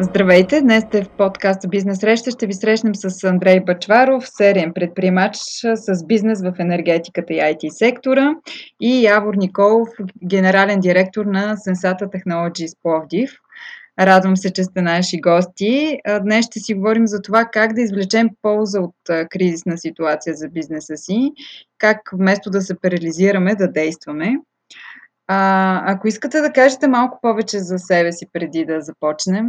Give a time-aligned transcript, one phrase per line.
[0.00, 0.60] Здравейте!
[0.60, 2.30] Днес сте в подкаста Бизнес Среща.
[2.30, 5.36] Ще ви срещнем с Андрей Бачваров, сериен предприемач
[5.74, 8.34] с бизнес в енергетиката и IT сектора
[8.80, 9.88] и Явор Николов,
[10.24, 13.30] генерален директор на Sensata Technologies Пловдив.
[14.00, 15.98] Радвам се, че сте наши гости.
[16.22, 20.96] Днес ще си говорим за това как да извлечем полза от кризисна ситуация за бизнеса
[20.96, 21.32] си,
[21.78, 24.36] как вместо да се парализираме, да действаме.
[25.26, 29.48] А, ако искате да кажете малко повече за себе си преди да започнем,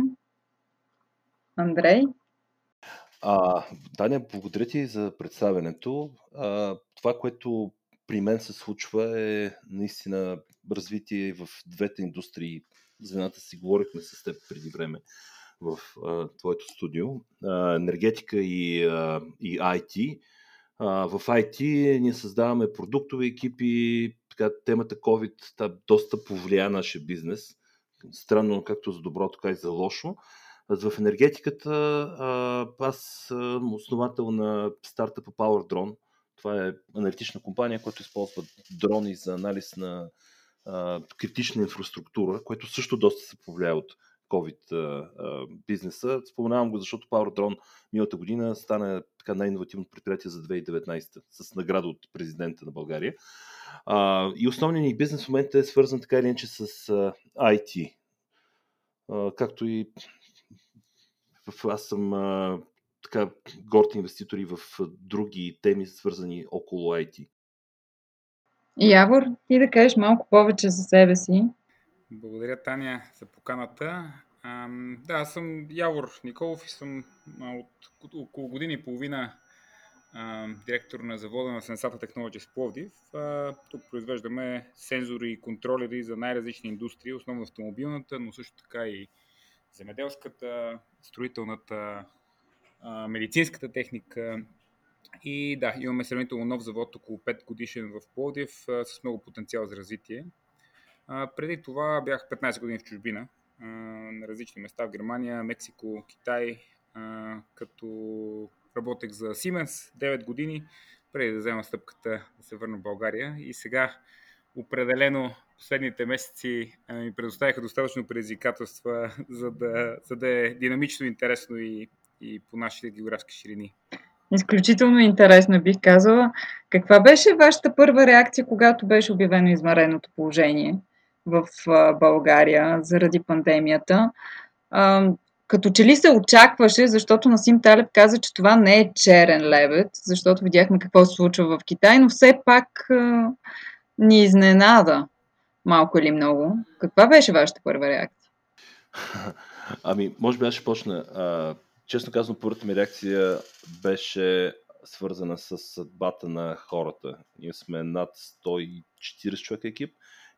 [1.59, 2.03] Андрей?
[3.21, 3.65] А,
[3.97, 6.11] Таня, благодаря ти за представенето.
[6.35, 7.71] А, това, което
[8.07, 10.41] при мен се случва е наистина
[10.71, 12.63] развитие в двете индустрии.
[13.01, 14.99] Звената си говорихме с теб преди време
[15.61, 17.07] в а, твоето студио.
[17.43, 20.19] А, енергетика и, а, и IT.
[20.79, 24.15] А, в IT ние създаваме продуктови екипи.
[24.29, 27.55] Така, темата COVID та, доста повлия нашия бизнес.
[28.11, 30.15] Странно както за добро, така и за лошо.
[30.69, 31.71] В енергетиката
[32.79, 35.97] аз съм основател на стартъпа PowerDrone.
[36.35, 40.09] Това е аналитична компания, която използва дрони за анализ на
[41.17, 43.93] критична инфраструктура, което също доста се повлияе от
[44.29, 46.21] COVID а, а, бизнеса.
[46.31, 47.59] Споменавам го, защото PowerDrone
[47.93, 53.13] миналата година стана така най-инновативно предприятие за 2019 с награда от президента на България.
[54.35, 56.67] И основният ни бизнес в момента е свързан така или иначе с
[57.37, 57.95] IT.
[59.37, 59.91] Както и
[61.65, 62.59] аз съм а,
[63.03, 63.29] така
[63.65, 64.57] горд инвеститори в
[65.01, 67.27] други теми, свързани около IT.
[68.77, 71.43] Явор, ти да кажеш малко повече за себе си.
[72.11, 74.13] Благодаря, Таня, за поканата.
[74.43, 74.67] А,
[75.07, 77.03] да, аз съм Явор Николов и съм
[77.41, 79.33] от около година и половина
[80.13, 82.91] а, директор на завода на Sensata Technologies Пловдив.
[83.13, 89.07] А, тук произвеждаме сензори и контролери за най-различни индустрии, основно автомобилната, но също така и
[89.73, 92.05] земеделската, строителната,
[93.07, 94.43] медицинската техника.
[95.23, 99.75] И да, имаме сравнително нов завод, около 5 годишен в Пловдив, с много потенциал за
[99.75, 100.25] развитие.
[101.35, 103.27] преди това бях 15 години в чужбина,
[103.59, 106.61] на различни места в Германия, Мексико, Китай,
[107.55, 110.63] като работех за Siemens 9 години,
[111.13, 113.35] преди да взема стъпката да се върна в България.
[113.39, 113.97] И сега
[114.59, 121.89] определено последните месеци ми предоставиха достатъчно предизвикателства, за да, за да е динамично, интересно и,
[122.21, 123.73] и по нашите географски ширини.
[124.31, 126.31] Изключително интересно бих казала.
[126.69, 130.75] Каква беше вашата първа реакция, когато беше обявено измареното положение
[131.25, 131.47] в
[131.99, 134.11] България заради пандемията?
[135.47, 139.87] Като че ли се очакваше, защото Насим Талеб каза, че това не е черен лебед,
[139.93, 142.67] защото видяхме какво се случва в Китай, но все пак
[143.99, 145.07] ни изненада
[145.65, 146.57] малко или много.
[146.79, 148.29] Каква беше вашата първа реакция?
[149.83, 150.95] Ами, може би аз ще почна.
[150.97, 151.55] А,
[151.87, 153.37] честно казвам, първата ми реакция
[153.83, 157.17] беше свързана с съдбата на хората.
[157.39, 158.09] Ние сме над
[158.45, 159.95] 140 човека екип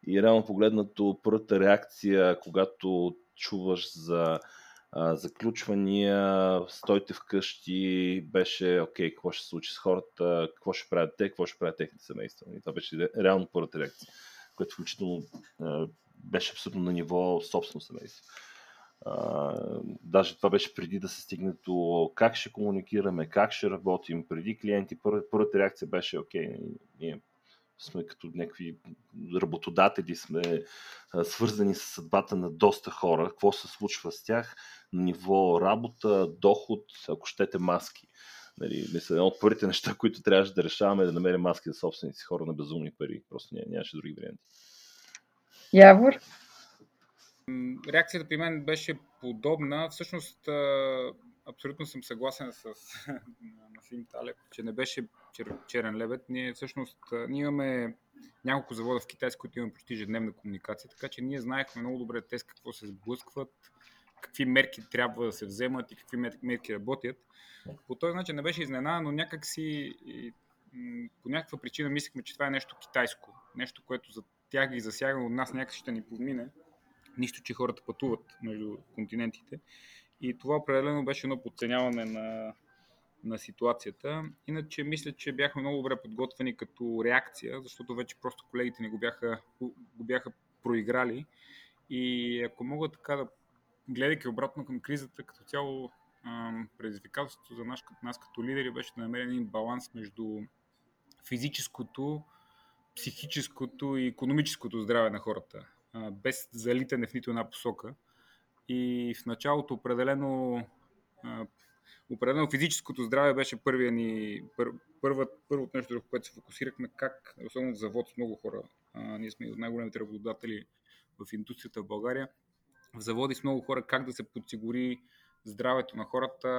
[0.07, 4.39] и реално погледнато първата реакция, когато чуваш за
[4.96, 11.29] заключвания, стойте вкъщи, беше окей, какво ще се случи с хората, какво ще правят те,
[11.29, 12.46] какво ще правят техните семейства.
[12.56, 14.13] И това беше реално първата реакция
[14.62, 15.24] което включително
[16.16, 18.24] беше абсолютно на ниво собствено семейство.
[20.03, 24.58] Даже това беше преди да се стигне до как ще комуникираме, как ще работим, преди
[24.58, 25.00] клиенти.
[25.31, 26.58] Първата реакция беше, окей,
[27.00, 27.22] ние
[27.81, 28.77] сме като някакви
[29.41, 30.41] работодатели, сме
[31.23, 34.55] свързани с съдбата на доста хора, какво се случва с тях
[34.93, 38.07] ниво работа, доход, ако щете маски.
[38.57, 41.73] Нали, мисля, едно от първите неща, които трябваше да решаваме е да намерим маски за
[41.73, 43.23] собствените си хора на безумни пари.
[43.29, 44.43] Просто ня, нямаше други варианти.
[45.73, 46.13] Явор?
[47.93, 49.89] Реакцията при мен беше подобна.
[49.89, 50.39] Всъщност,
[51.51, 52.66] абсолютно съм съгласен с
[53.75, 56.22] Насим Талеб, че не беше чер, черен лебед.
[56.29, 56.97] Ние всъщност
[57.29, 57.95] ние имаме
[58.45, 61.97] няколко завода в Китай, с които имаме почти ежедневна комуникация, така че ние знаехме много
[61.97, 63.72] добре те с какво се сблъскват,
[64.22, 67.17] какви мерки трябва да се вземат и какви мерки работят.
[67.87, 69.96] По този начин не беше изненада, но някак си
[71.23, 73.34] по някаква причина мислехме, че това е нещо китайско.
[73.55, 76.47] Нещо, което за тях ги засяга, от нас някак ще ни подмине.
[77.17, 79.59] Нищо, че хората пътуват между континентите.
[80.22, 82.53] И това определено беше едно подценяване на,
[83.23, 84.23] на ситуацията.
[84.47, 88.97] Иначе мисля, че бяхме много добре подготвени като реакция, защото вече просто колегите ни го
[88.97, 89.41] бяха,
[89.96, 90.32] го бяха
[90.64, 91.26] проиграли.
[91.90, 93.28] И ако мога така да
[93.90, 95.91] гледайки обратно към кризата, като цяло
[96.78, 100.41] предизвикателството за нас, нас като лидери беше да намерим един баланс между
[101.28, 102.23] физическото,
[102.96, 105.68] психическото и економическото здраве на хората,
[106.12, 107.94] без залитане в нито една посока.
[108.69, 110.63] И в началото определено
[112.11, 114.72] определено физическото здраве беше първия ни, пър,
[115.02, 118.61] първа, първото нещо, в което се фокусирахме, как, особено в завод с много хора,
[118.96, 120.66] ние сме от най-големите работодатели
[121.19, 122.28] в индустрията в България,
[122.96, 125.02] в заводи с много хора, как да се подсигури
[125.46, 126.49] здравето на хората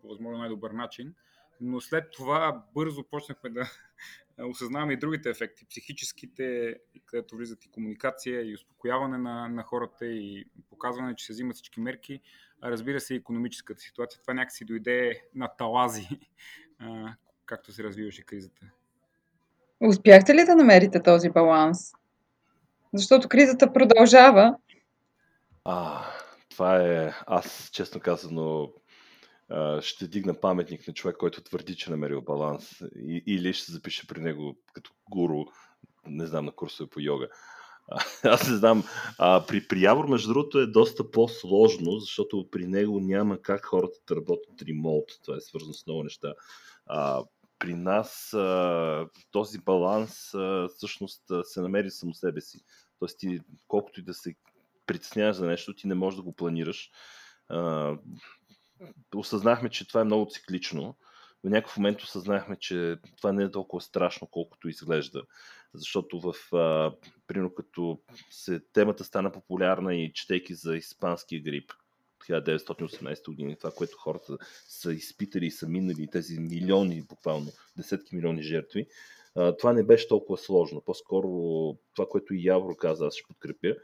[0.00, 1.14] по възможно най-добър начин.
[1.60, 3.70] Но след това бързо почнахме да
[4.44, 6.76] осъзнаваме и другите ефекти, психическите,
[7.06, 11.80] където влизат и комуникация, и успокояване на, на хората, и показване, че се взимат всички
[11.80, 12.20] мерки,
[12.60, 14.20] а разбира се и економическата ситуация.
[14.20, 16.08] Това някакси дойде на талази,
[17.46, 18.66] както се развиваше кризата.
[19.80, 21.92] Успяхте ли да намерите този баланс?
[22.94, 24.56] Защото кризата продължава.
[25.64, 26.04] А,
[26.48, 28.72] това е, аз честно казано,
[29.80, 32.82] ще дигна паметник на човек, който твърди, че намерил баланс
[33.26, 35.44] или ще се запише при него като гуру,
[36.06, 37.28] не знам, на курсове по йога.
[38.24, 38.84] Аз не знам.
[39.18, 43.98] А, при, при Явор, между другото, е доста по-сложно, защото при него няма как хората
[44.08, 45.04] да работят ремонт.
[45.24, 46.34] Това е свързано с много неща.
[46.86, 47.24] А,
[47.58, 52.60] при нас а, този баланс а, всъщност се намери само себе си.
[52.98, 54.34] Тоест ти, колкото и да се
[54.86, 56.90] притесняваш за нещо, ти не можеш да го планираш.
[57.48, 57.94] А,
[59.22, 60.94] осъзнахме, че това е много циклично.
[61.44, 65.22] В някакъв момент осъзнахме, че това не е толкова страшно, колкото изглежда.
[65.74, 66.92] Защото в, а,
[67.26, 67.98] примерно като
[68.30, 71.72] се, темата стана популярна и четейки за испанския грип,
[72.28, 74.38] 1918 година, това, което хората
[74.68, 78.86] са изпитали и са минали, тези милиони, буквално десетки милиони жертви,
[79.58, 80.80] това не беше толкова сложно.
[80.80, 81.28] По-скоро
[81.94, 83.74] това, което и Явро каза, аз ще подкрепя,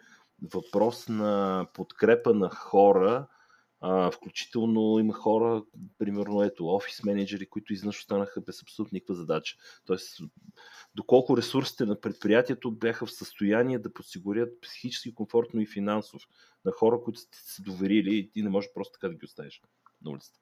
[0.42, 3.26] въпрос на подкрепа на хора,
[4.12, 5.62] включително има хора,
[5.98, 9.56] примерно ето, офис менеджери, които изнъж останаха без абсолютно никаква задача.
[9.84, 10.20] Тоест,
[10.94, 16.22] доколко ресурсите на предприятието бяха в състояние да подсигурят психически комфортно и финансов
[16.64, 19.62] на хора, които сте се доверили и ти не можеш просто така да ги оставиш
[20.02, 20.40] на улицата.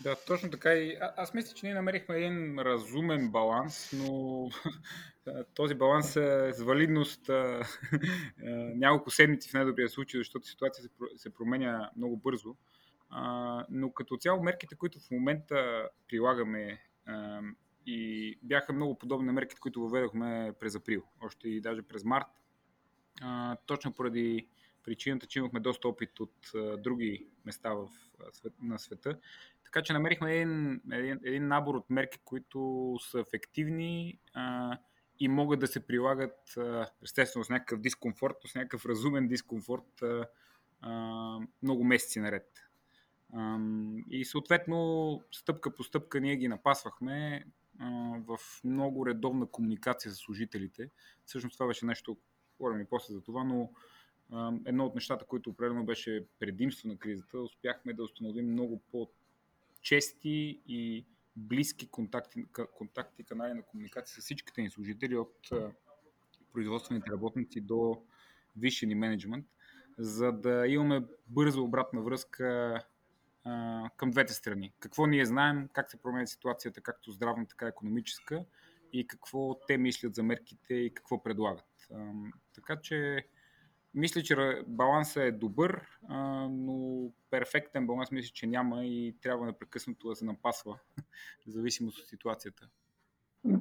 [0.00, 4.50] Да, точно така и а, аз мисля, че ние намерихме един разумен баланс, но
[5.54, 7.30] този баланс е с валидност
[8.74, 12.56] няколко седмици в най-добрия случай, защото ситуацията се променя много бързо.
[13.70, 16.80] Но като цяло мерките, които в момента прилагаме
[17.86, 22.26] и бяха много подобни на мерките, които въведохме през април, още и даже през март,
[23.66, 24.48] точно поради
[24.84, 27.88] причината, че имахме доста опит от други места в,
[28.62, 29.18] на света.
[29.68, 34.78] Така че намерихме един, един, един набор от мерки, които са ефективни а,
[35.20, 40.26] и могат да се прилагат а, естествено с някакъв дискомфорт, с някакъв разумен дискомфорт а,
[40.80, 42.48] а, много месеци наред.
[43.32, 43.58] А,
[44.10, 47.44] и съответно, стъпка по стъпка ние ги напасвахме
[47.78, 47.90] а,
[48.26, 50.90] в много редовна комуникация с служителите.
[51.24, 52.16] Всъщност това беше нещо,
[52.58, 53.70] говорим и после за това, но
[54.66, 59.10] едно от нещата, които определено беше предимство на кризата, успяхме да установим много по
[59.82, 65.48] чести и близки контакти, контакти канали на комуникация с всичките ни служители от
[66.52, 68.02] производствените работници до
[68.56, 69.46] висши менеджмент,
[69.98, 72.78] за да имаме бърза обратна връзка
[73.44, 74.72] а, към двете страни.
[74.80, 78.44] Какво ние знаем, как се променя ситуацията, както здравна, така и економическа
[78.92, 81.88] и какво те мислят за мерките и какво предлагат.
[81.94, 82.12] А,
[82.54, 83.26] така че
[83.98, 84.36] мисля, че
[84.66, 85.80] балансът е добър,
[86.50, 90.78] но перфектен баланс мисля, че няма и трябва непрекъснато да се напасва,
[91.46, 92.68] зависимост от ситуацията.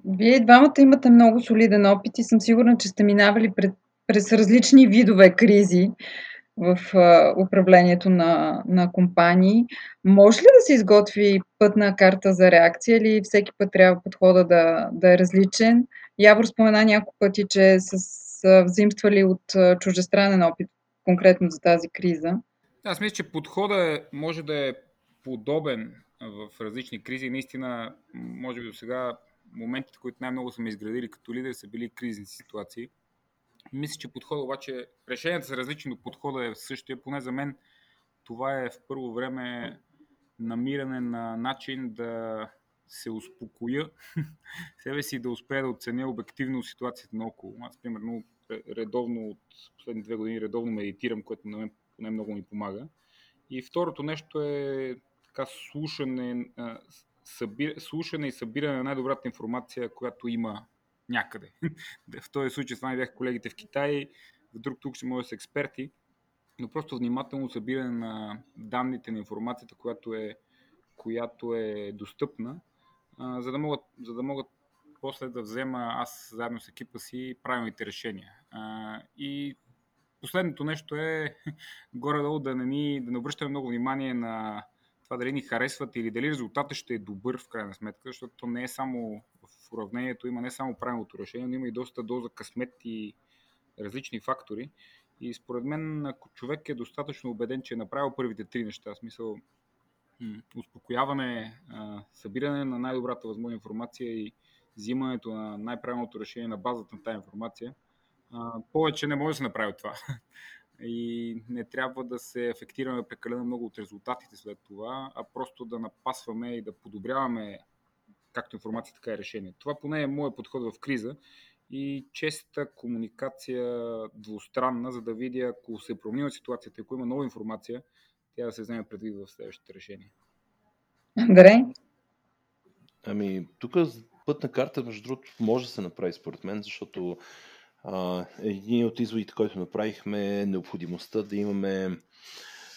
[0.05, 3.73] Вие двамата имате много солиден опит и съм сигурна, че сте минавали пред,
[4.07, 5.91] през различни видове кризи
[6.57, 9.65] в а, управлението на, на компании.
[10.03, 14.89] Може ли да се изготви пътна карта за реакция или всеки път трябва подхода да,
[14.91, 15.87] да е различен?
[16.19, 19.43] Явор спомена няколко пъти, че с са взимствали от
[19.81, 20.67] чуждестранен опит,
[21.03, 22.33] конкретно за тази криза?
[22.83, 24.73] Аз мисля, че подходът е, може да е
[25.23, 27.29] подобен в различни кризи.
[27.29, 29.17] Наистина, може би до сега
[29.53, 32.89] моментите, които най-много сме изградили като лидер, са били кризни ситуации.
[33.73, 37.01] Мисля, че подходът обаче, решенията са различни, но подходът е същия.
[37.01, 37.55] Поне за мен
[38.23, 39.77] това е в първо време
[40.39, 42.49] намиране на начин да
[42.87, 43.89] се успокоя
[44.83, 47.55] себе си да успея да оценя обективно ситуацията наоколо.
[47.61, 49.39] Аз, примерно, редовно от
[49.77, 52.87] последните две години редовно медитирам, което на мен поне много ми помага.
[53.49, 56.45] И второто нещо е така слушане,
[57.23, 60.65] събир, слушане и събиране на най-добрата информация, която има
[61.09, 61.51] някъде.
[62.21, 64.09] в този случай с вами бяха колегите в Китай,
[64.53, 65.91] в друг тук ще може да са експерти,
[66.59, 70.35] но просто внимателно събиране на данните, на информацията, която е,
[70.95, 72.59] която е достъпна,
[73.19, 74.47] за да могат, за да могат
[75.01, 78.31] после да взема аз заедно с екипа си правилните решения.
[78.51, 79.57] А, и
[80.21, 81.37] последното нещо е
[81.93, 84.63] горе-долу да не, ни, да не обръщаме много внимание на
[85.03, 88.47] това дали ни харесват или дали резултатът ще е добър в крайна сметка, защото то
[88.47, 92.29] не е само в уравнението, има не само правилното решение, но има и доста доза
[92.29, 93.13] късмет и
[93.79, 94.71] различни фактори.
[95.21, 98.97] И според мен, ако човек е достатъчно убеден, че е направил първите три неща, в
[98.97, 99.37] смисъл
[100.55, 101.61] успокояване,
[102.13, 104.33] събиране на най-добрата възможна информация и
[104.77, 107.75] взимането на най-правилното решение на базата на тази информация,
[108.73, 109.93] повече не може да се направи това.
[110.81, 115.79] И не трябва да се ефектираме прекалено много от резултатите след това, а просто да
[115.79, 117.59] напасваме и да подобряваме
[118.33, 119.53] както информация, така и решение.
[119.59, 121.15] Това поне е моят подход в криза
[121.71, 127.23] и честа комуникация двустранна, за да видя, ако се е променила ситуацията, ако има нова
[127.23, 127.83] информация,
[128.35, 130.09] тя да се вземе предвид в следващите решения.
[131.19, 131.63] Андрей?
[133.05, 133.75] Ами, тук
[134.27, 137.17] пътна карта, между другото, може да се направи според мен, защото
[137.83, 141.99] а, един от изводите, който направихме е необходимостта да имаме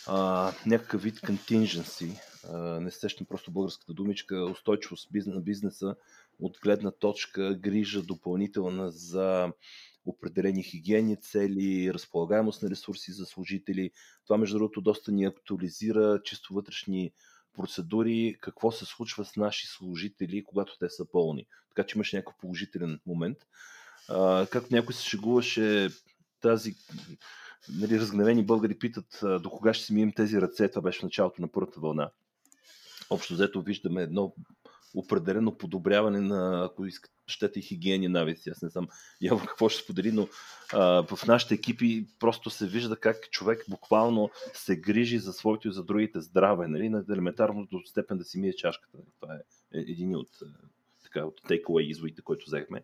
[0.07, 5.95] а, някакъв вид contingency, а, не сещам просто българската думичка, устойчивост на бизнеса
[6.40, 9.52] от гледна точка грижа допълнителна за
[10.07, 13.90] определени хигиени цели, разполагаемост на ресурси за служители.
[14.26, 17.12] Това, между другото, доста ни актуализира чисто вътрешни
[17.57, 21.47] процедури, какво се случва с наши служители, когато те са пълни.
[21.69, 23.38] Така че имаше някакъв положителен момент.
[24.09, 25.88] А, както някой се шегуваше,
[26.40, 26.75] тази
[27.69, 31.42] нали, разгневени българи питат до кога ще си мием тези ръце, това беше в началото
[31.42, 32.11] на първата вълна.
[33.11, 34.35] Общо взето виждаме едно
[34.94, 38.50] определено подобряване на, ако искате, и хигиени навици.
[38.50, 38.88] Аз не знам
[39.20, 40.28] явно какво ще сподели, но
[40.73, 45.73] а, в нашите екипи просто се вижда как човек буквално се грижи за своето и
[45.73, 48.99] за другите здраве, нали, на елементарното степен да си мие чашката.
[48.99, 49.09] Нали.
[49.20, 50.28] Това е един от,
[51.02, 52.82] така, от takeaway изводите, който взехме.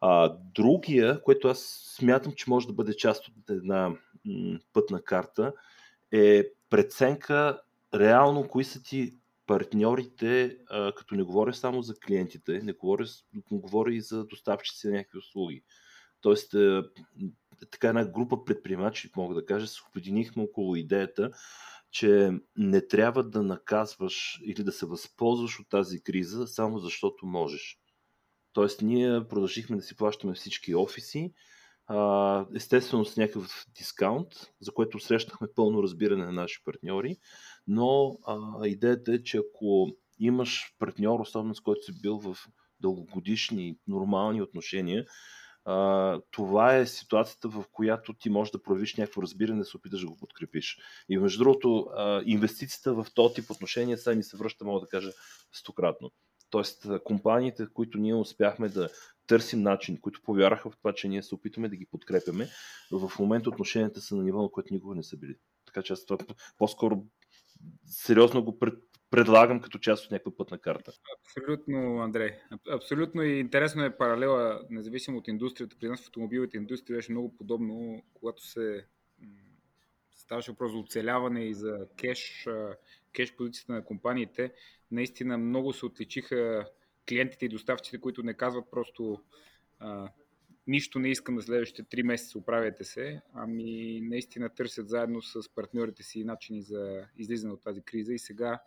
[0.00, 1.58] А, другия, което аз
[1.96, 3.96] смятам, че може да бъде част от една
[4.72, 5.52] пътна карта,
[6.12, 7.60] е преценка
[7.94, 9.14] реално кои са ти
[9.46, 10.58] партньорите,
[10.96, 13.04] като не говоря само за клиентите, не говоря,
[13.50, 15.64] говоря и за доставчици на някакви услуги.
[16.20, 16.54] Тоест,
[17.70, 21.30] така една група предприемачи, мога да кажа, се обединихме около идеята,
[21.90, 27.78] че не трябва да наказваш или да се възползваш от тази криза само защото можеш.
[28.52, 31.32] Тоест, ние продължихме да си плащаме всички офиси,
[32.54, 34.28] естествено с някакъв дискаунт,
[34.60, 37.16] за което срещнахме пълно разбиране на наши партньори,
[37.66, 42.36] но а, идеята е, че ако имаш партньор, особено с който си бил в
[42.80, 45.06] дългогодишни, нормални отношения,
[45.64, 50.00] а, това е ситуацията, в която ти можеш да проявиш някакво разбиране, да се опиташ
[50.00, 50.78] да го подкрепиш.
[51.08, 54.88] И между другото, а, инвестицията в този тип отношения сега ми се връща, мога да
[54.88, 55.10] кажа,
[55.52, 56.10] стократно.
[56.50, 58.88] Тоест, компаниите, които ние успяхме да
[59.26, 62.48] търсим начин, които повярваха в това, че ние се опитваме да ги подкрепяме,
[62.90, 65.36] в момента отношенията са на ниво, на което никога не са били.
[65.66, 66.18] Така че аз това
[66.58, 67.04] по-скоро
[67.86, 68.74] сериозно го пред,
[69.10, 70.92] предлагам като част от някаква пътна карта.
[71.20, 72.30] Абсолютно, Андрей.
[72.70, 75.76] Абсолютно и интересно е паралела, независимо от индустрията.
[75.80, 78.86] При нас в автомобилната индустрия беше много подобно, когато се
[80.14, 82.48] ставаше въпрос за оцеляване и за кеш,
[83.12, 84.52] кеш позицията на компаниите.
[84.90, 86.66] Наистина много се отличиха
[87.08, 89.22] клиентите и доставчиците, които не казват просто
[90.66, 96.02] нищо не искам за следващите 3 месеца, оправяйте се, ами наистина търсят заедно с партньорите
[96.02, 98.60] си начини за излизане от тази криза и сега,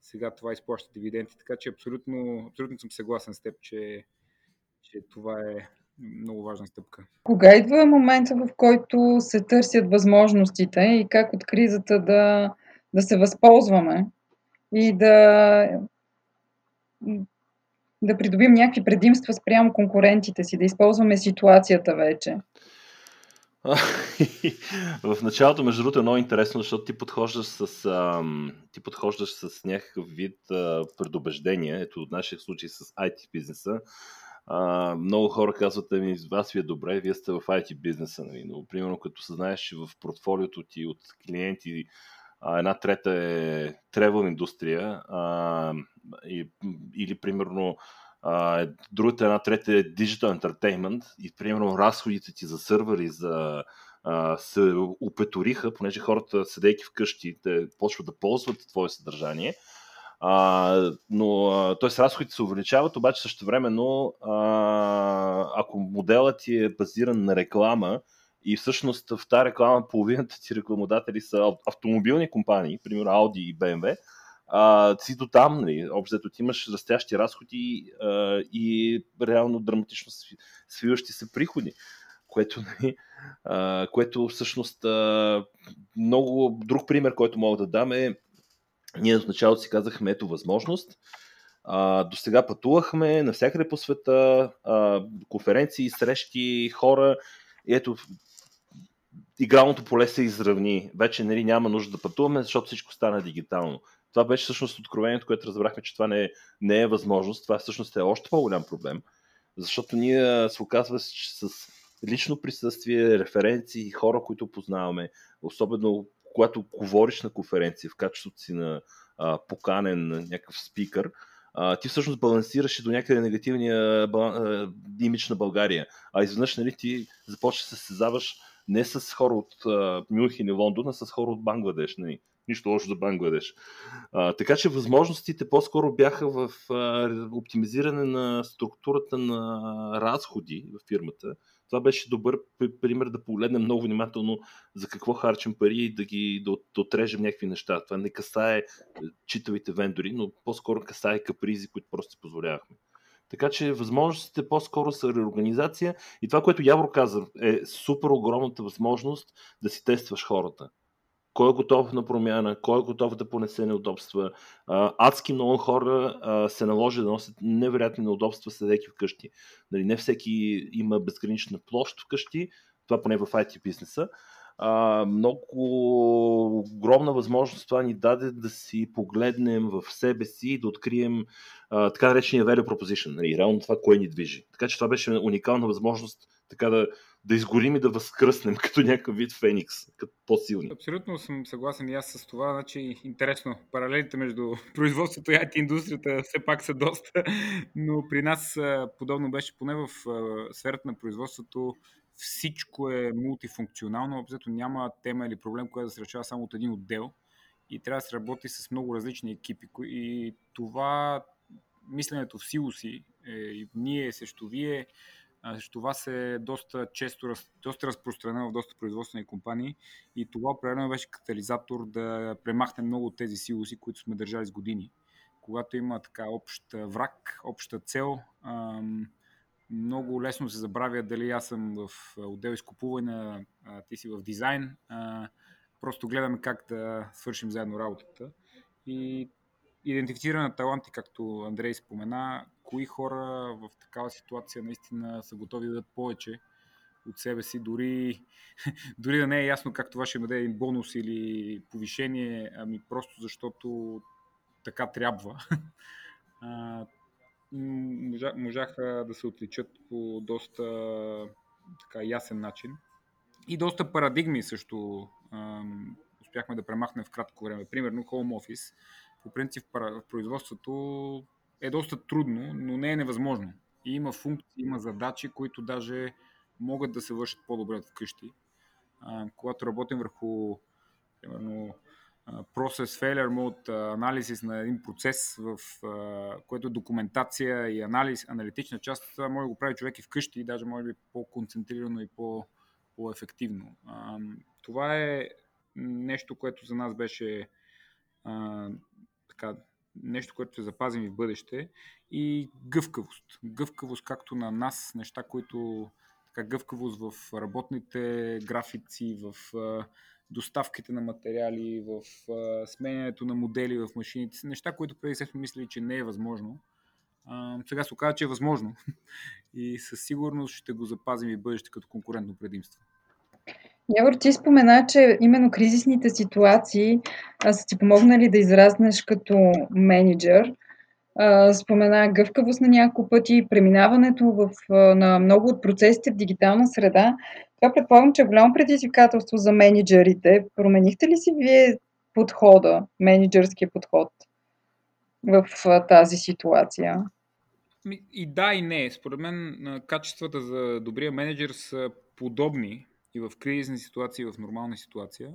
[0.00, 1.38] сега това изплаща дивиденти.
[1.38, 4.04] Така че абсолютно, абсолютно съм съгласен с теб, че,
[4.82, 7.06] че това е много важна стъпка.
[7.22, 12.54] Кога идва момента, в който се търсят възможностите и как от кризата да,
[12.94, 14.06] да се възползваме
[14.74, 15.80] и да
[18.02, 22.36] да придобим някакви предимства спрямо конкурентите си, да използваме ситуацията вече?
[25.02, 29.64] в началото, между другото, е много интересно, защото ти подхождаш с, ам, ти подхождаш с
[29.64, 31.80] някакъв вид а, предубеждение.
[31.80, 33.80] Ето, от нашия случай с IT бизнеса.
[34.46, 38.24] А, много хора казват, ами, вас ви е добре, вие сте в IT бизнеса.
[38.24, 38.44] Нали?
[38.46, 41.84] Но, примерно, като съзнаеш, че в портфолиото ти от клиенти
[42.58, 45.72] една трета е travel индустрия а,
[46.24, 46.50] и,
[46.94, 47.76] или примерно
[48.22, 53.64] а, другата една трета е digital entertainment и примерно разходите ти за сървъри, за
[54.04, 59.54] а, се упеториха, понеже хората, седейки вкъщи, те почват да ползват твое съдържание.
[60.20, 62.02] А, но, т.е.
[62.02, 64.14] разходите се увеличават, обаче също времено,
[65.56, 68.00] ако моделът ти е базиран на реклама,
[68.52, 73.96] и всъщност в тази реклама половината ти рекламодатели са автомобилни компании, примерно Audi и BMW,
[74.46, 80.12] а, си до там, нали, общо ти имаш растящи разходи а, и реално драматично
[80.68, 81.72] свиващи се приходи.
[82.26, 82.96] което, нали,
[83.44, 85.44] а, което всъщност а,
[85.96, 88.18] много друг пример, който мога да дам е
[89.00, 90.98] ние в началото си казахме ето възможност.
[91.64, 97.16] А, до сега пътувахме навсякъде по света, а, конференции, срещи, хора.
[97.66, 97.96] И ето,
[99.38, 100.90] игралното поле се изравни.
[100.98, 103.80] Вече нали, няма нужда да пътуваме, защото всичко стана дигитално.
[104.12, 106.30] Това беше всъщност откровението, което разбрахме, че това не е,
[106.60, 107.42] не е възможност.
[107.42, 109.02] Това всъщност е още по-голям проблем.
[109.56, 111.48] Защото ние се оказва че с
[112.08, 115.10] лично присъствие, референции, хора, които познаваме,
[115.42, 118.80] особено когато говориш на конференция в качеството си на
[119.18, 121.10] а, поканен някакъв спикър,
[121.54, 125.86] а, ти всъщност балансираш до някъде негативния а, имидж на България.
[126.12, 128.36] А изведнъж нали, ти започваш да се състезаваш
[128.68, 131.96] не с хора от а, Мюнхен и Лондон, а с хора от Бангладеш.
[131.96, 132.20] Нали.
[132.48, 133.54] Нищо лошо за Бангладеш.
[134.12, 139.60] А, така че възможностите по-скоро бяха в а, оптимизиране на структурата на
[140.00, 141.34] разходи в фирмата,
[141.70, 142.38] това беше добър
[142.80, 144.38] пример да погледнем много внимателно
[144.74, 147.84] за какво харчим пари и да ги да отрежем някакви неща.
[147.84, 148.64] Това не касае е,
[149.26, 152.76] читавите вендори, но по-скоро касае капризи, които просто си позволявахме.
[153.28, 159.28] Така че възможностите по-скоро са реорганизация и това, което Явро каза, е супер огромната възможност
[159.62, 160.70] да си тестваш хората
[161.38, 164.30] кой е готов на промяна, кой е готов да понесе неудобства.
[164.98, 166.18] адски много хора
[166.48, 169.30] се наложи да носят невероятни неудобства, седейки вкъщи.
[169.72, 170.30] Нали, не всеки
[170.72, 172.48] има безгранична площ вкъщи,
[172.86, 174.08] това поне в IT бизнеса.
[174.58, 175.46] А, много
[176.72, 181.24] огромна възможност това ни даде да си погледнем в себе си и да открием
[181.70, 184.46] а, така наречения value proposition, нали, реално това, кое ни движи.
[184.52, 186.86] Така че това беше уникална възможност така да,
[187.24, 190.70] да изгорим и да възкръснем като някакъв вид феникс, като по-силни.
[190.72, 192.52] Абсолютно съм съгласен и аз с това.
[192.52, 197.24] Значи, интересно, паралелите между производството и IT индустрията все пак са доста,
[197.76, 198.58] но при нас
[198.98, 199.88] подобно беше поне в
[200.52, 201.74] сферата на производството
[202.18, 206.72] всичко е мултифункционално, обзето няма тема или проблем, който да се решава само от един
[206.72, 207.12] отдел
[207.70, 209.68] и трябва да се работи с много различни екипи.
[209.82, 211.24] И това
[211.88, 214.86] мисленето в силоси, е, ние срещу вие,
[215.54, 219.76] срещу вас е доста често, доста разпространено в доста производствени компании
[220.16, 224.52] и това определено беше катализатор да премахнем много от тези силоси, които сме държали с
[224.52, 224.90] години.
[225.40, 228.18] Когато има така общ враг, обща цел,
[229.70, 233.46] много лесно се забравя дали аз съм в отдел изкупуване,
[233.88, 234.76] ти си в дизайн.
[235.80, 238.30] Просто гледаме как да свършим заедно работата.
[238.86, 239.30] И
[239.84, 245.72] идентифициране на таланти, както Андрей спомена, кои хора в такава ситуация наистина са готови да
[245.72, 246.40] дадат повече
[247.08, 248.24] от себе си, дори,
[248.98, 253.20] дори да не е ясно как това ще даде един бонус или повишение, ами просто
[253.20, 254.00] защото
[254.64, 255.38] така трябва.
[257.52, 260.62] можаха да се отличат по доста
[261.80, 262.76] така ясен начин.
[263.48, 265.08] И доста парадигми също
[266.20, 267.64] успяхме да премахнем в кратко време.
[267.64, 268.74] Примерно Home Office.
[269.22, 271.24] По принцип в производството
[271.60, 273.52] е доста трудно, но не е невъзможно.
[273.84, 276.14] И има функции, има задачи, които даже
[276.60, 278.30] могат да се вършат по-добре от вкъщи.
[279.00, 280.58] А, когато работим върху
[281.20, 281.74] примерно,
[282.54, 285.58] process failure mode, анализис на един процес, в
[286.46, 290.40] което е документация и анализ, аналитична част, това може да го прави човек и вкъщи,
[290.40, 292.46] и даже може би по-концентрирано и по-
[292.96, 293.76] по-ефективно.
[294.62, 295.28] Това е
[295.76, 297.48] нещо, което за нас беше
[299.28, 299.56] така,
[299.96, 301.70] нещо, което ще запазим и в бъдеще.
[302.10, 303.24] И гъвкавост.
[303.44, 305.90] Гъвкавост както на нас, неща, които
[306.26, 309.34] така, гъвкавост в работните графици, в
[310.30, 312.02] доставките на материали, в
[312.66, 316.58] сменянето на модели в машините, неща, които преди сме мислили, че не е възможно.
[317.68, 318.74] Сега се оказа, че е възможно
[319.54, 322.80] и със сигурност ще го запазим и бъдеще като конкурентно предимство.
[323.96, 327.00] Явор, ти спомена, че именно кризисните ситуации
[327.50, 330.54] са ти помогнали да израснеш като менеджер.
[331.52, 334.50] Спомена гъвкавост на няколко пъти, преминаването в,
[334.94, 337.16] на много от процесите в дигитална среда.
[337.60, 340.46] Това предполагам, че е голямо предизвикателство за менеджерите.
[340.54, 341.78] Променихте ли си вие
[342.14, 344.08] подхода, менеджерския подход
[345.22, 345.46] в
[345.88, 347.04] тази ситуация?
[348.12, 348.90] И да, и не.
[348.90, 354.76] Според мен качествата за добрия менеджер са подобни и в кризисни ситуации, и в нормална
[354.76, 355.32] ситуация.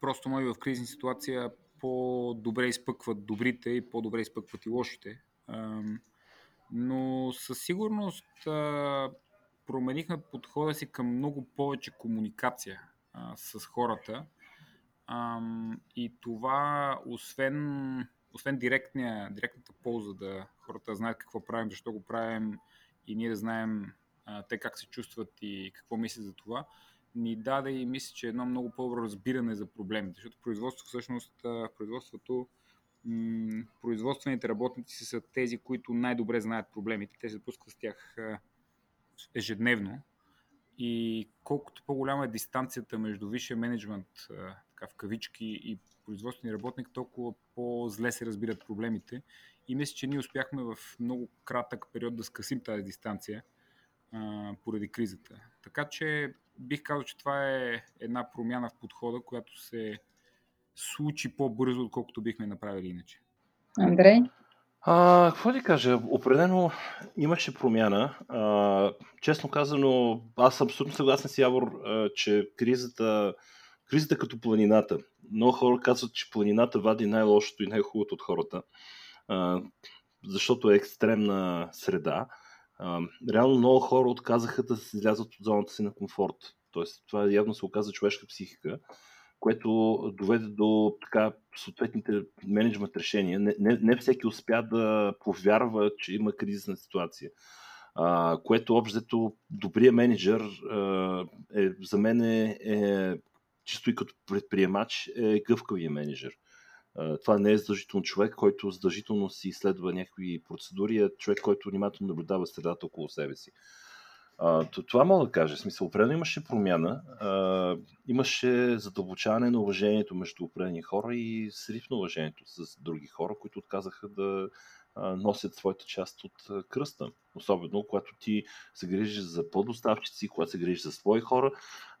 [0.00, 5.20] Просто може в кризисни ситуация по-добре изпъкват добрите и по-добре изпъкват и лошите.
[6.72, 8.26] Но със сигурност
[9.70, 12.82] променихме подхода си към много повече комуникация
[13.36, 14.26] с хората.
[15.96, 22.58] И това, освен, освен директния, директната полза да хората знаят какво правим, защо го правим
[23.06, 23.92] и ние да знаем
[24.24, 26.64] а, те как се чувстват и какво мислят за това,
[27.14, 31.32] ни даде и мисля, че едно много по-добро разбиране за проблемите, защото производство всъщност,
[31.76, 32.48] производството
[33.82, 37.16] производствените работници са тези, които най-добре знаят проблемите.
[37.20, 38.16] Те се пускат с тях
[39.34, 40.02] ежедневно
[40.78, 44.06] и колкото по-голяма е дистанцията между висшия менеджмент,
[44.68, 49.22] така в кавички, и производствения работник, толкова по-зле се разбират проблемите.
[49.68, 53.42] И мисля, че ние успяхме в много кратък период да скъсим тази дистанция
[54.12, 55.40] а, поради кризата.
[55.62, 59.98] Така че бих казал, че това е една промяна в подхода, която се
[60.74, 63.20] случи по-бързо, отколкото бихме направили иначе.
[63.78, 64.20] Андрей?
[64.82, 66.00] А, какво ти кажа?
[66.08, 66.70] Определено
[67.16, 68.16] имаше промяна.
[68.28, 73.34] А, честно казано, аз съм абсолютно съгласен с Явор, а, че кризата,
[73.86, 74.98] кризата като планината.
[75.32, 78.62] Много хора казват, че планината вади най-лошото и най-хубавото от хората,
[79.28, 79.62] а,
[80.24, 82.26] защото е екстремна среда.
[82.78, 83.00] А,
[83.32, 86.36] реално много хора отказаха да се излязат от зоната си на комфорт.
[86.72, 88.78] Тоест, това явно се оказа човешка психика
[89.40, 93.40] което доведе до така, съответните менеджмент решения.
[93.40, 97.30] Не, не, не всеки успя да повярва, че има кризисна ситуация.
[97.94, 101.24] А, което общо добрият менеджер а,
[101.56, 103.14] е, за мен е, е
[103.64, 106.32] чисто и като предприемач е гъвкавия менеджер.
[106.98, 111.70] А, това не е задължително човек, който задължително си изследва някакви процедури, а човек, който
[111.70, 113.50] внимателно наблюдава средата около себе си.
[114.42, 115.56] А, това мога да кажа.
[115.56, 117.02] В смисъл, определено имаше промяна.
[117.20, 117.76] А,
[118.08, 123.58] имаше задълбочаване на уважението между определени хора и срив на уважението с други хора, които
[123.58, 124.48] отказаха да
[124.96, 127.10] носят своята част от кръста.
[127.34, 131.50] Особено, когато ти се грижиш за подоставчици, когато се грижиш за свои хора.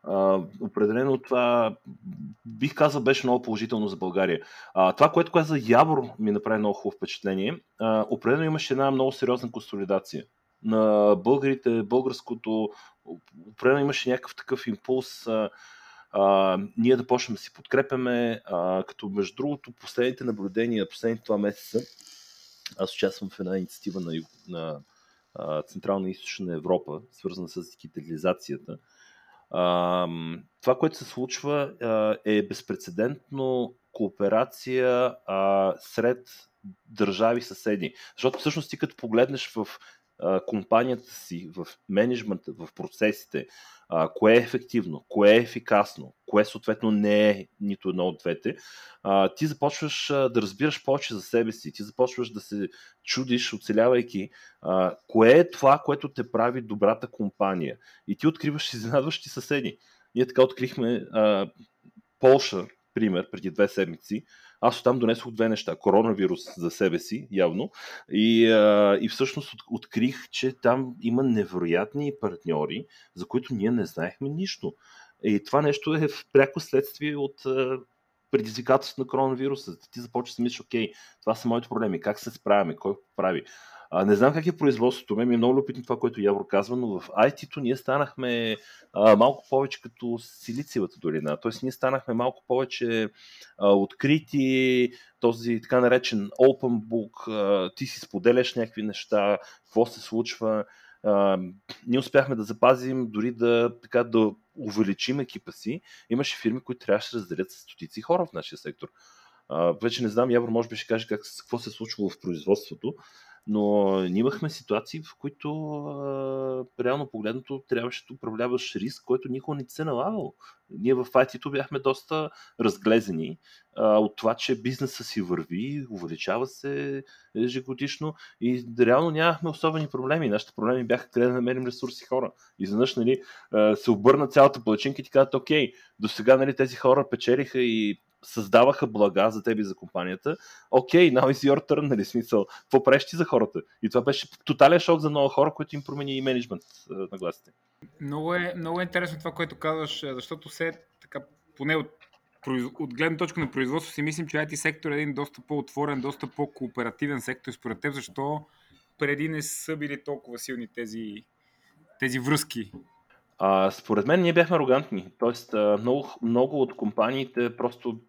[0.02, 1.76] А, определено това,
[2.46, 4.40] бих казал, беше много положително за България.
[4.74, 7.60] А, това, което каза Явор, ми направи много хубаво впечатление.
[7.78, 10.24] А, определено имаше една много сериозна консолидация
[10.62, 12.70] на българите, българското,
[13.50, 15.50] определено имаше някакъв такъв импулс а,
[16.12, 21.38] а, ние да почнем да си подкрепяме, а, като между другото последните наблюдения, последните това
[21.38, 21.78] месеца,
[22.78, 24.12] аз участвам в една инициатива на,
[24.48, 24.80] на
[25.62, 28.78] Централна и Източна Европа, свързана с дигитализацията.
[30.60, 31.74] Това, което се случва,
[32.24, 35.14] е безпредседентно кооперация
[35.80, 36.28] сред
[36.86, 37.94] държави съседи.
[38.16, 39.66] Защото всъщност ти като погледнеш в
[40.46, 43.46] компанията си, в менеджмента, в процесите,
[44.14, 48.56] кое е ефективно, кое е ефикасно, кое съответно не е нито едно от двете,
[49.36, 52.68] ти започваш да разбираш повече за себе си, ти започваш да се
[53.04, 54.30] чудиш, оцелявайки,
[55.06, 57.78] кое е това, което те прави добрата компания.
[58.06, 59.78] И ти откриваш изненадващи съседи.
[60.14, 61.50] Ние така открихме а,
[62.18, 64.24] Полша, пример, преди две седмици,
[64.60, 65.76] аз оттам донесох две неща.
[65.76, 67.70] Коронавирус за себе си, явно.
[68.12, 73.86] И, а, и всъщност от, открих, че там има невероятни партньори, за които ние не
[73.86, 74.74] знаехме нищо.
[75.22, 77.34] И това нещо е в пряко следствие от
[78.30, 79.78] предизвикателството на коронавируса.
[79.90, 83.44] Ти започваш да мислиш, окей, това са моите проблеми, как се справяме, кой прави.
[83.92, 85.16] А, не знам как е производството.
[85.16, 88.56] Ме ми е много любопитно това, което Явор казва, но в IT-то ние станахме
[88.92, 91.36] а, малко повече като силициевата долина.
[91.36, 93.08] Тоест ние станахме малко повече
[93.58, 100.00] а, открити, този така наречен open book, а, ти си споделяш някакви неща, какво се
[100.00, 100.64] случва.
[101.02, 101.38] А,
[101.86, 105.80] ние успяхме да запазим, дори да, така, да увеличим екипа си.
[106.10, 108.88] Имаше фирми, които трябваше да разделят с стотици хора в нашия сектор.
[109.48, 112.20] А, вече не знам, Явор може би ще каже как, какво се е случвало в
[112.20, 112.94] производството,
[113.46, 119.56] но ние имахме ситуации, в които а, реално погледнато трябваше да управляваш риск, който никога
[119.56, 120.34] не ти се налагал.
[120.70, 123.38] Ние в IT-то бяхме доста разглезени
[123.76, 127.04] а, от това, че бизнеса си върви, увеличава се
[127.36, 130.28] ежегодишно и реално нямахме особени проблеми.
[130.28, 132.32] Нашите проблеми бяха къде да намерим ресурси хора.
[132.58, 133.22] Изведнъж нали,
[133.74, 138.00] се обърна цялата плачинка и ти казват, окей, до сега нали, тези хора печелиха и
[138.24, 140.36] създаваха блага за теб и за компанията,
[140.70, 143.60] окей, okay, now is your turn, нали смисъл, какво правиш ти за хората?
[143.82, 147.50] И това беше тотален шок за много хора, които им промени и менеджмент на гласите.
[148.00, 151.20] Много е, много е интересно това, което казваш, защото се така,
[151.56, 151.90] поне от,
[152.78, 156.26] от гледна точка на производство си мислим, че IT сектор е един доста по-отворен, доста
[156.26, 157.52] по-кооперативен сектор.
[157.52, 158.46] Според теб, защо
[158.98, 161.24] преди не са били толкова силни тези,
[162.00, 162.72] тези връзки
[163.42, 165.08] а, според мен ние бяхме арогантни.
[165.18, 168.00] Тоест, много, много от компаниите просто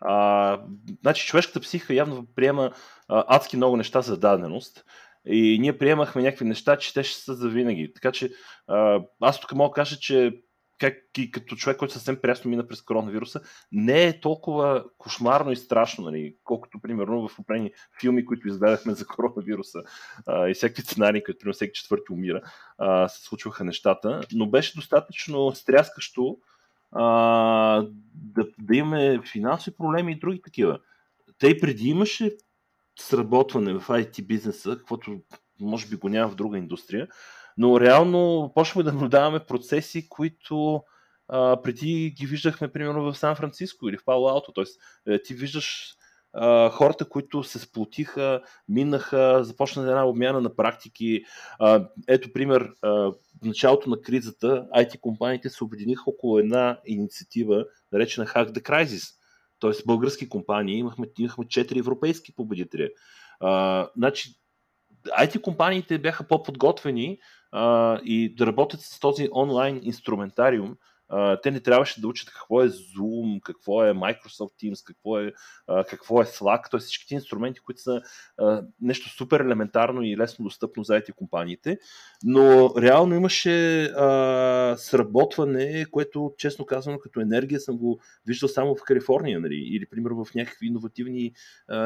[0.00, 0.60] а,
[1.00, 2.72] значи човешката психика явно приема
[3.08, 4.84] а, адски много неща за даденост
[5.26, 7.92] и ние приемахме някакви неща, че те ще са за винаги.
[7.94, 8.30] Така че
[8.66, 10.40] а, аз тук мога да кажа, че
[10.80, 13.40] как и като човек, който съвсем прясно мина през коронавируса,
[13.72, 19.06] не е толкова кошмарно и страшно, нали, колкото примерно в определени филми, които издадахме за
[19.06, 19.82] коронавируса
[20.26, 22.40] а, и всеки сценарии, като примерно всеки четвърти умира,
[22.78, 26.38] а, се случваха нещата, но беше достатъчно стряскащо
[26.94, 30.80] а, да, да имаме финансови проблеми и други такива.
[31.38, 32.36] Те преди имаше
[32.98, 35.20] сработване в IT бизнеса, каквото
[35.60, 37.08] може би го няма в друга индустрия,
[37.56, 40.82] но реално почваме да наблюдаваме процеси, които
[41.28, 44.52] а, преди ги виждахме примерно в Сан Франциско или в Пало Алто.
[44.52, 45.94] Тоест, е, ти виждаш
[46.70, 51.24] хората, които се сплотиха, минаха, започна една обмяна на практики.
[52.08, 58.50] Ето пример, в началото на кризата IT компаниите се обединиха около една инициатива, наречена Hack
[58.50, 59.14] the Crisis.
[59.58, 62.90] Тоест български компании, имахме, имахме 4 европейски победители.
[63.96, 64.30] Значи,
[65.06, 67.18] IT компаниите бяха по-подготвени
[68.04, 70.76] и да работят с този онлайн инструментариум,
[71.42, 75.32] те не трябваше да учат какво е Zoom, какво е Microsoft Teams, какво е,
[75.88, 76.80] какво е Slack, т.е.
[76.80, 78.02] всички инструменти, които са
[78.80, 81.78] нещо супер елементарно и лесно достъпно за IT компаниите,
[82.24, 83.86] но реално имаше
[84.76, 90.24] сработване, което честно казано като енергия съм го виждал само в Калифорния, нали, или примерно
[90.24, 91.32] в някакви иновативни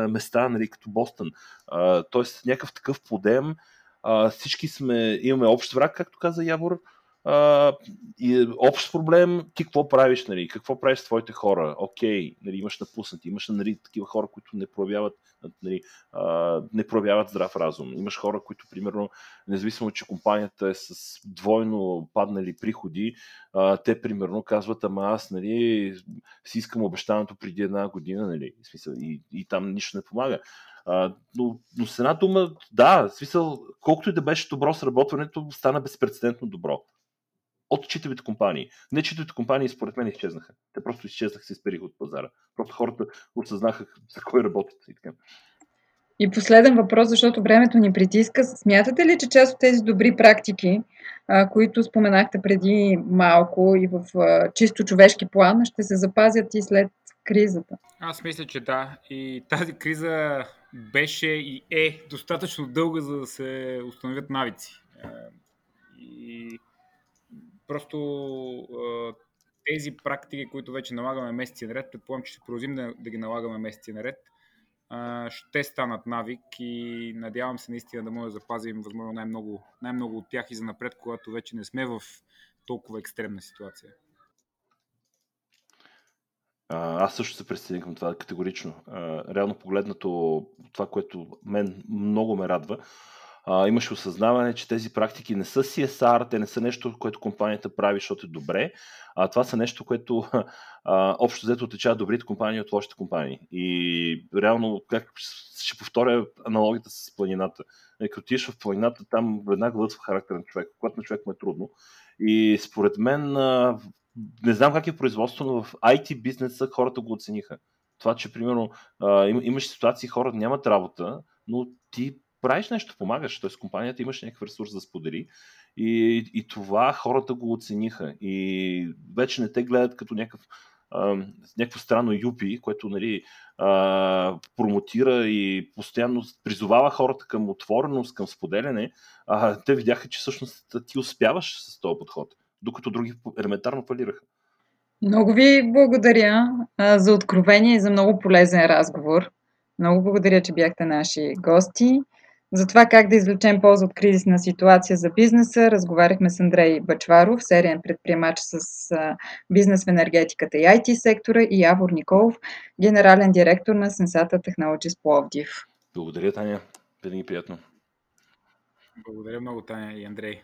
[0.09, 1.31] места, нали, като Бостън.
[2.11, 3.55] Тоест някакъв такъв подем,
[4.31, 6.81] всички сме, имаме общ враг, както каза Явор,
[7.25, 7.73] а,
[8.19, 12.81] и общ проблем, ти какво правиш, нали, какво правиш с твоите хора, окей, нали, имаш
[12.81, 15.15] напуснати, имаш нали, такива хора, които не проявяват,
[15.63, 15.81] нали,
[16.13, 17.93] а, не проявяват здрав разум.
[17.93, 19.11] Имаш хора, които, примерно,
[19.49, 20.95] независимо, че компанията е с
[21.27, 23.15] двойно паднали приходи,
[23.53, 25.95] а, те, примерно, казват, ама аз, нали,
[26.45, 30.39] си искам обещаното преди една година, нали, смисъл, и, и там нищо не помага.
[30.87, 35.81] А, но, но с една дума, да, смисъл, колкото и да беше добро сработването, стана
[35.81, 36.83] безпредседентно добро
[37.71, 38.71] от читавите компании.
[38.93, 40.53] Не читавите компании, според мен, изчезнаха.
[40.73, 42.31] Те просто изчезнаха, се изпериха от пазара.
[42.57, 45.11] Просто хората осъзнаха за кой работят и така.
[46.21, 48.45] И последен въпрос, защото времето ни притиска.
[48.45, 50.81] Смятате ли, че част от тези добри практики,
[51.29, 56.63] а, които споменахте преди малко и в а, чисто човешки план, ще се запазят и
[56.63, 56.91] след
[57.25, 57.77] кризата?
[58.01, 58.99] Аз мисля, че да.
[59.11, 60.45] И тази криза
[60.93, 64.83] беше и е достатъчно дълга, за да се установят навици.
[65.99, 66.59] И
[67.69, 67.99] Просто
[69.67, 73.59] тези практики, които вече налагаме месеци наред, предполагам, че ще продължим да, да ги налагаме
[73.59, 74.17] месеци наред,
[75.29, 80.29] ще станат навик и надявам се наистина да може да запазим възможно най-много, най-много от
[80.31, 82.01] тях и за напред, когато вече не сме в
[82.67, 83.93] толкова екстремна ситуация.
[86.69, 88.75] Аз също се присъединям към това категорично.
[89.35, 92.79] Реално погледнато, това, което мен много ме радва,
[93.51, 97.77] а, имаше осъзнаване, че тези практики не са CSR, те не са нещо, което компанията
[97.77, 98.73] прави, защото е добре,
[99.17, 100.25] а това са нещо, което
[100.85, 103.41] а, общо взето отличава добрите компании от лошите компании.
[103.53, 105.13] И реално, как
[105.63, 107.65] ще повторя аналогията с планината.
[108.01, 111.33] Е, като отидеш в планината, там веднага лътва характер на човек, когато на човек му
[111.33, 111.71] е трудно.
[112.21, 113.79] И според мен, а,
[114.43, 117.59] не знам как е производство, но в IT бизнеса хората го оцениха.
[117.99, 118.71] Това, че примерно
[119.03, 123.51] а, имаш ситуации, хората нямат работа, но ти правиш нещо, помагаш, т.е.
[123.61, 125.27] компанията имаш някакъв ресурс да сподели
[125.77, 130.41] и, и това хората го оцениха и вече не те гледат като някакъв
[131.59, 133.23] някакво странно юпи, което нали,
[133.59, 138.93] а, промотира и постоянно призовава хората към отвореност, към споделяне,
[139.27, 142.29] а, те видяха, че всъщност ти успяваш с този подход,
[142.63, 144.21] докато други елементарно фалираха.
[145.03, 149.31] Много ви благодаря а, за откровение и за много полезен разговор.
[149.79, 152.01] Много благодаря, че бяхте наши гости.
[152.53, 157.45] За това как да извлечем полза от кризисна ситуация за бизнеса, разговаряхме с Андрей Бачваров,
[157.45, 158.89] сериен предприемач с
[159.51, 162.41] бизнес в енергетиката и IT сектора и Явор Николов,
[162.81, 165.67] генерален директор на Sensata Technologies Пловдив.
[165.95, 166.61] Благодаря, Таня.
[167.05, 167.59] Винаги приятно.
[169.07, 170.43] Благодаря много, Таня и Андрей.